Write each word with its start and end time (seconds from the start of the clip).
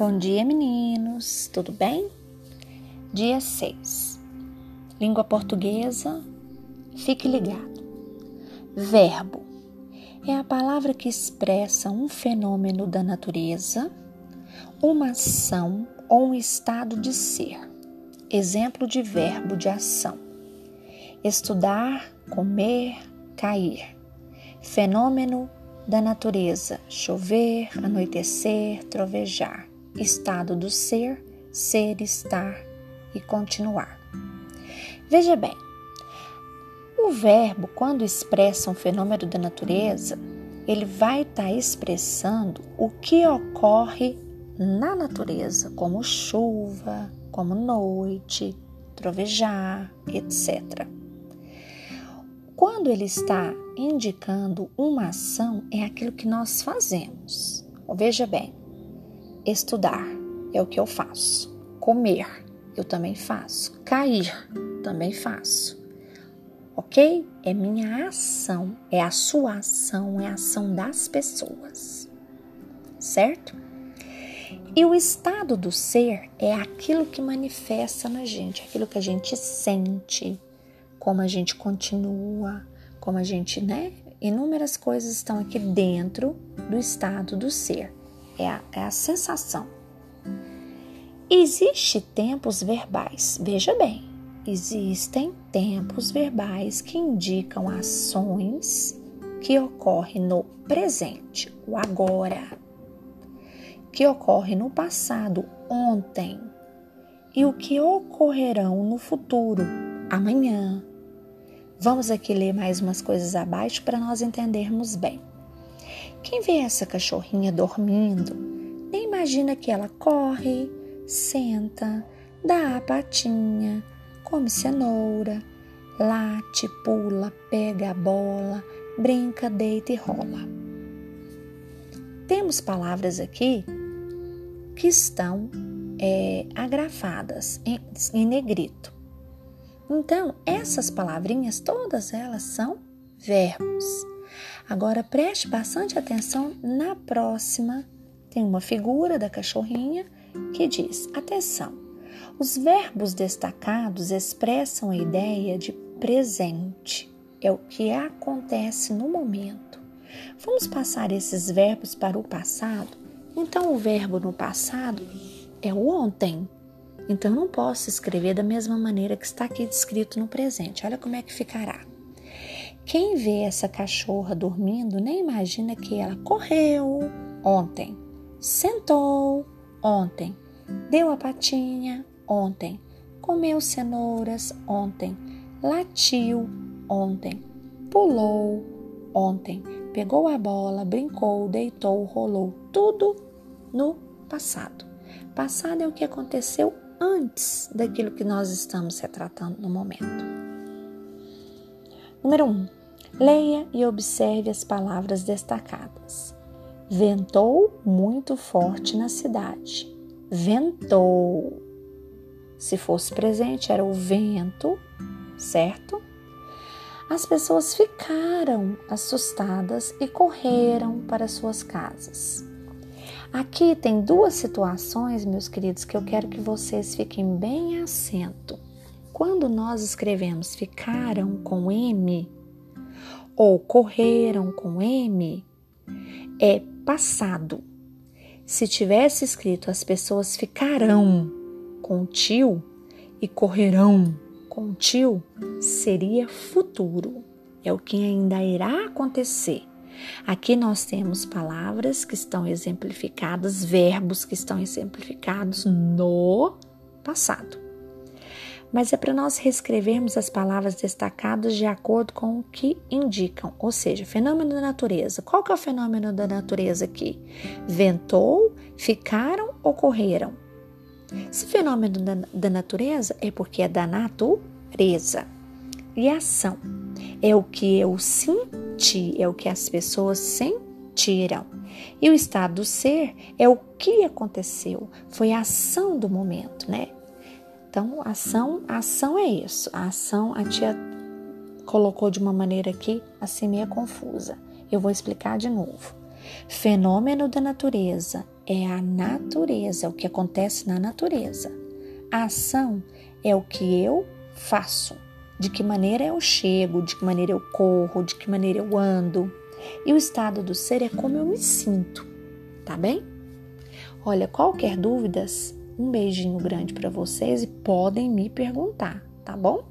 Bom 0.00 0.16
dia, 0.16 0.42
meninos. 0.46 1.46
Tudo 1.52 1.72
bem? 1.72 2.08
Dia 3.12 3.38
6. 3.38 4.18
Língua 4.98 5.22
portuguesa. 5.22 6.24
Fique 6.96 7.28
ligado. 7.28 7.84
Verbo 8.74 9.42
é 10.26 10.34
a 10.34 10.42
palavra 10.42 10.94
que 10.94 11.06
expressa 11.06 11.90
um 11.90 12.08
fenômeno 12.08 12.86
da 12.86 13.02
natureza, 13.02 13.92
uma 14.80 15.10
ação 15.10 15.86
ou 16.08 16.28
um 16.28 16.34
estado 16.34 16.98
de 16.98 17.12
ser. 17.12 17.60
Exemplo 18.30 18.86
de 18.86 19.02
verbo 19.02 19.54
de 19.54 19.68
ação: 19.68 20.18
estudar, 21.22 22.10
comer, 22.30 22.96
cair. 23.36 23.94
Fenômeno 24.62 25.50
da 25.86 26.00
natureza: 26.00 26.80
chover, 26.88 27.68
anoitecer, 27.84 28.82
trovejar. 28.84 29.69
Estado 29.96 30.54
do 30.54 30.70
ser, 30.70 31.24
ser, 31.52 32.00
estar 32.00 32.56
e 33.14 33.20
continuar. 33.20 33.98
Veja 35.08 35.34
bem, 35.34 35.56
o 36.98 37.10
verbo, 37.10 37.68
quando 37.68 38.04
expressa 38.04 38.70
um 38.70 38.74
fenômeno 38.74 39.26
da 39.26 39.38
natureza, 39.38 40.18
ele 40.66 40.84
vai 40.84 41.22
estar 41.22 41.44
tá 41.44 41.52
expressando 41.52 42.62
o 42.78 42.90
que 42.90 43.26
ocorre 43.26 44.18
na 44.58 44.94
natureza, 44.94 45.70
como 45.70 46.02
chuva, 46.02 47.10
como 47.32 47.54
noite, 47.54 48.54
trovejar, 48.94 49.92
etc. 50.06 50.86
Quando 52.54 52.90
ele 52.90 53.04
está 53.04 53.54
indicando 53.76 54.70
uma 54.76 55.08
ação, 55.08 55.64
é 55.72 55.82
aquilo 55.82 56.12
que 56.12 56.28
nós 56.28 56.60
fazemos. 56.60 57.66
Veja 57.96 58.26
bem, 58.26 58.54
estudar 59.50 60.06
é 60.52 60.60
o 60.60 60.66
que 60.66 60.80
eu 60.80 60.86
faço, 60.86 61.56
comer 61.78 62.26
eu 62.76 62.84
também 62.84 63.14
faço, 63.14 63.72
cair 63.84 64.32
também 64.82 65.12
faço. 65.12 65.78
Ok? 66.74 67.28
É 67.42 67.52
minha 67.52 68.08
ação, 68.08 68.76
é 68.90 69.02
a 69.02 69.10
sua 69.10 69.58
ação, 69.58 70.20
é 70.20 70.28
a 70.28 70.34
ação 70.34 70.74
das 70.74 71.08
pessoas. 71.08 72.08
Certo? 72.98 73.54
E 74.74 74.84
o 74.84 74.94
estado 74.94 75.56
do 75.56 75.70
ser 75.70 76.30
é 76.38 76.54
aquilo 76.54 77.04
que 77.04 77.20
manifesta 77.20 78.08
na 78.08 78.24
gente, 78.24 78.62
aquilo 78.62 78.86
que 78.86 78.98
a 78.98 79.02
gente 79.02 79.36
sente, 79.36 80.40
como 80.98 81.20
a 81.20 81.26
gente 81.26 81.54
continua, 81.54 82.66
como 82.98 83.18
a 83.18 83.22
gente, 83.22 83.60
né? 83.60 83.92
Inúmeras 84.20 84.76
coisas 84.76 85.12
estão 85.12 85.38
aqui 85.38 85.58
dentro 85.58 86.36
do 86.70 86.78
estado 86.78 87.36
do 87.36 87.50
ser. 87.50 87.92
É 88.38 88.48
a, 88.48 88.60
é 88.72 88.82
a 88.82 88.90
sensação. 88.90 89.66
Existem 91.28 92.02
tempos 92.14 92.62
verbais. 92.62 93.38
Veja 93.40 93.74
bem, 93.76 94.04
existem 94.46 95.32
tempos 95.52 96.10
verbais 96.10 96.80
que 96.80 96.98
indicam 96.98 97.68
ações 97.68 98.98
que 99.40 99.58
ocorrem 99.58 100.22
no 100.22 100.44
presente, 100.66 101.52
o 101.66 101.76
agora, 101.76 102.58
que 103.92 104.06
ocorre 104.06 104.54
no 104.54 104.68
passado, 104.68 105.44
ontem, 105.68 106.38
e 107.34 107.44
o 107.44 107.52
que 107.52 107.80
ocorrerão 107.80 108.84
no 108.84 108.98
futuro, 108.98 109.64
amanhã, 110.10 110.82
Vamos 111.82 112.10
aqui 112.10 112.34
ler 112.34 112.52
mais 112.52 112.82
umas 112.82 113.00
coisas 113.00 113.34
abaixo 113.34 113.82
para 113.82 113.98
nós 113.98 114.20
entendermos 114.20 114.96
bem. 114.96 115.18
Quem 116.22 116.40
vê 116.42 116.58
essa 116.58 116.84
cachorrinha 116.84 117.50
dormindo, 117.50 118.34
nem 118.90 119.04
imagina 119.04 119.56
que 119.56 119.70
ela 119.70 119.88
corre, 119.88 120.70
senta, 121.06 122.04
dá 122.44 122.76
a 122.76 122.80
patinha, 122.80 123.82
come 124.24 124.50
cenoura, 124.50 125.42
late, 125.98 126.68
pula, 126.84 127.32
pega 127.50 127.90
a 127.90 127.94
bola, 127.94 128.62
brinca, 128.98 129.48
deita 129.48 129.92
e 129.92 129.96
rola. 129.96 130.48
Temos 132.28 132.60
palavras 132.60 133.18
aqui 133.18 133.64
que 134.76 134.88
estão 134.88 135.50
é, 135.98 136.46
agrafadas 136.54 137.60
em, 137.64 137.80
em 138.14 138.26
negrito. 138.26 138.92
Então, 139.90 140.34
essas 140.46 140.90
palavrinhas, 140.90 141.60
todas 141.60 142.14
elas 142.14 142.42
são 142.42 142.78
verbos. 143.18 143.84
Agora, 144.68 145.02
preste 145.02 145.48
bastante 145.48 145.98
atenção 145.98 146.52
na 146.62 146.94
próxima. 146.94 147.84
Tem 148.30 148.44
uma 148.44 148.60
figura 148.60 149.18
da 149.18 149.28
cachorrinha 149.28 150.06
que 150.54 150.66
diz: 150.66 151.08
atenção, 151.14 151.72
os 152.38 152.56
verbos 152.56 153.14
destacados 153.14 154.10
expressam 154.10 154.90
a 154.90 154.96
ideia 154.96 155.58
de 155.58 155.72
presente, 155.72 157.12
é 157.40 157.50
o 157.50 157.58
que 157.58 157.90
acontece 157.90 158.92
no 158.92 159.08
momento. 159.08 159.80
Vamos 160.38 160.66
passar 160.66 161.12
esses 161.12 161.50
verbos 161.50 161.94
para 161.94 162.18
o 162.18 162.22
passado? 162.22 162.96
Então, 163.36 163.72
o 163.72 163.78
verbo 163.78 164.18
no 164.18 164.32
passado 164.32 165.06
é 165.62 165.72
o 165.72 165.88
ontem. 165.88 166.48
Então, 167.08 167.30
não 167.30 167.46
posso 167.46 167.88
escrever 167.88 168.34
da 168.34 168.42
mesma 168.42 168.76
maneira 168.76 169.16
que 169.16 169.26
está 169.26 169.44
aqui 169.44 169.66
descrito 169.66 170.18
no 170.18 170.26
presente. 170.26 170.84
Olha 170.84 170.98
como 170.98 171.16
é 171.16 171.22
que 171.22 171.32
ficará. 171.32 171.89
Quem 172.90 173.14
vê 173.14 173.42
essa 173.42 173.68
cachorra 173.68 174.34
dormindo 174.34 175.00
nem 175.00 175.20
imagina 175.20 175.76
que 175.76 176.00
ela 176.00 176.16
correu 176.24 176.98
ontem, 177.44 177.96
sentou 178.40 179.46
ontem, 179.80 180.36
deu 180.90 181.12
a 181.12 181.16
patinha 181.16 182.04
ontem, 182.26 182.80
comeu 183.20 183.60
cenouras 183.60 184.52
ontem, 184.66 185.16
latiu 185.62 186.50
ontem, 186.88 187.40
pulou 187.92 188.64
ontem, 189.14 189.62
pegou 189.94 190.26
a 190.26 190.36
bola, 190.36 190.84
brincou, 190.84 191.48
deitou, 191.48 192.02
rolou, 192.02 192.52
tudo 192.72 193.14
no 193.72 193.94
passado. 194.28 194.84
Passado 195.32 195.80
é 195.80 195.86
o 195.86 195.92
que 195.92 196.02
aconteceu 196.02 196.74
antes 197.00 197.70
daquilo 197.72 198.10
que 198.10 198.24
nós 198.24 198.50
estamos 198.50 198.98
retratando 198.98 199.62
no 199.62 199.70
momento. 199.70 200.40
Número 202.24 202.46
1. 202.46 202.48
Um, 202.48 202.79
leia 203.20 203.68
e 203.74 203.84
observe 203.84 204.48
as 204.48 204.64
palavras 204.64 205.22
destacadas. 205.22 206.34
Ventou 206.88 207.78
muito 207.84 208.34
forte 208.34 208.96
na 208.96 209.10
cidade. 209.10 209.94
Ventou. 210.30 211.62
Se 212.58 212.78
fosse 212.78 213.12
presente, 213.12 213.70
era 213.70 213.84
o 213.84 213.92
vento, 213.92 214.78
certo? 215.36 216.00
As 217.10 217.26
pessoas 217.26 217.74
ficaram 217.74 218.78
assustadas 218.88 219.94
e 220.00 220.08
correram 220.08 221.00
para 221.00 221.28
suas 221.28 221.62
casas. 221.62 222.44
Aqui 223.32 223.76
tem 223.76 224.00
duas 224.00 224.34
situações, 224.34 225.24
meus 225.24 225.46
queridos, 225.46 225.84
que 225.84 225.96
eu 225.96 226.02
quero 226.02 226.28
que 226.28 226.40
vocês 226.40 226.94
fiquem 226.94 227.36
bem 227.36 227.82
assento. 227.82 228.58
Quando 229.12 229.48
nós 229.48 229.82
escrevemos 229.82 230.54
ficaram 230.54 231.36
com 231.42 231.70
M 231.70 232.39
ou 233.36 233.58
correram 233.58 234.52
com 234.52 234.82
M, 234.82 235.44
é 236.40 236.60
passado. 236.84 237.62
Se 238.44 238.66
tivesse 238.66 239.24
escrito 239.24 239.70
as 239.70 239.84
pessoas 239.84 240.36
ficarão 240.36 241.30
com 241.82 242.04
tio 242.04 242.62
e 243.20 243.28
correrão 243.28 244.14
com 244.48 244.74
tio, 244.74 245.22
seria 245.60 246.28
futuro. 246.28 247.24
É 247.64 247.72
o 247.72 247.78
que 247.78 248.02
ainda 248.02 248.42
irá 248.42 248.86
acontecer. 248.86 249.62
Aqui 250.26 250.56
nós 250.56 250.84
temos 250.84 251.24
palavras 251.26 252.04
que 252.04 252.14
estão 252.14 252.46
exemplificadas, 252.46 253.64
verbos 253.64 254.24
que 254.24 254.34
estão 254.34 254.58
exemplificados 254.58 255.64
no 255.66 256.56
passado. 257.04 257.69
Mas 258.72 258.92
é 258.92 258.96
para 258.96 259.12
nós 259.12 259.38
reescrevermos 259.38 260.16
as 260.16 260.30
palavras 260.30 260.74
destacadas 260.76 261.56
de 261.56 261.66
acordo 261.66 262.12
com 262.12 262.38
o 262.38 262.44
que 262.44 262.76
indicam, 262.90 263.52
ou 263.58 263.72
seja, 263.72 264.04
fenômeno 264.04 264.50
da 264.50 264.60
natureza. 264.60 265.22
Qual 265.22 265.42
que 265.42 265.50
é 265.50 265.54
o 265.54 265.58
fenômeno 265.58 266.12
da 266.12 266.26
natureza 266.26 266.84
aqui? 266.84 267.18
Ventou, 267.66 268.54
ficaram 268.76 269.54
ou 269.62 269.74
correram? 269.74 270.32
Se 271.30 271.46
fenômeno 271.46 271.98
da, 272.00 272.18
da 272.32 272.50
natureza 272.50 273.16
é 273.20 273.30
porque 273.30 273.62
é 273.62 273.68
da 273.68 273.86
natureza. 273.86 275.26
E 275.96 276.08
ação 276.08 276.56
é 277.20 277.34
o 277.34 277.42
que 277.42 277.78
eu 277.78 277.98
senti, 277.98 279.20
é 279.20 279.28
o 279.28 279.34
que 279.34 279.48
as 279.48 279.68
pessoas 279.68 280.18
sentiram. 280.18 281.44
E 282.00 282.08
o 282.08 282.14
estado 282.14 282.54
do 282.54 282.64
ser 282.64 283.14
é 283.38 283.48
o 283.48 283.56
que 283.56 284.04
aconteceu, 284.04 284.88
foi 285.08 285.32
a 285.32 285.40
ação 285.40 285.98
do 285.98 286.08
momento, 286.08 286.70
né? 286.70 286.88
Então, 287.70 288.02
ação, 288.04 288.62
ação 288.66 289.16
é 289.16 289.26
isso. 289.26 289.70
A 289.72 289.84
ação 289.84 290.34
a 290.34 290.42
tia 290.42 290.76
colocou 291.64 292.10
de 292.10 292.18
uma 292.18 292.32
maneira 292.32 292.68
aqui 292.68 293.00
assim 293.20 293.46
meio 293.46 293.68
confusa. 293.68 294.36
Eu 294.72 294.80
vou 294.80 294.90
explicar 294.90 295.38
de 295.38 295.48
novo. 295.48 295.94
Fenômeno 296.48 297.28
da 297.28 297.40
natureza 297.40 298.26
é 298.44 298.66
a 298.66 298.82
natureza, 298.82 299.86
é 299.86 299.88
o 299.88 299.92
que 299.92 300.04
acontece 300.04 300.66
na 300.66 300.80
natureza. 300.80 301.52
A 302.10 302.24
ação 302.24 302.82
é 303.22 303.36
o 303.36 303.40
que 303.40 303.80
eu 303.84 304.04
faço, 304.34 304.96
de 305.38 305.48
que 305.48 305.62
maneira 305.62 306.04
eu 306.04 306.20
chego, 306.20 306.82
de 306.82 306.96
que 306.96 307.04
maneira 307.04 307.30
eu 307.30 307.40
corro, 307.52 308.02
de 308.02 308.16
que 308.16 308.28
maneira 308.28 308.58
eu 308.58 308.76
ando. 308.76 309.32
E 309.86 309.92
o 309.92 309.96
estado 309.96 310.42
do 310.42 310.56
ser 310.56 310.82
é 310.82 310.88
como 310.88 311.16
eu 311.16 311.24
me 311.24 311.38
sinto, 311.38 312.04
tá 312.64 312.76
bem? 312.76 313.04
Olha, 314.04 314.26
qualquer 314.26 314.76
dúvidas, 314.76 315.54
um 315.80 315.90
beijinho 315.90 316.38
grande 316.38 316.74
para 316.74 316.90
vocês 316.90 317.42
e 317.42 317.46
podem 317.46 318.10
me 318.10 318.28
perguntar, 318.28 319.02
tá 319.24 319.34
bom? 319.34 319.64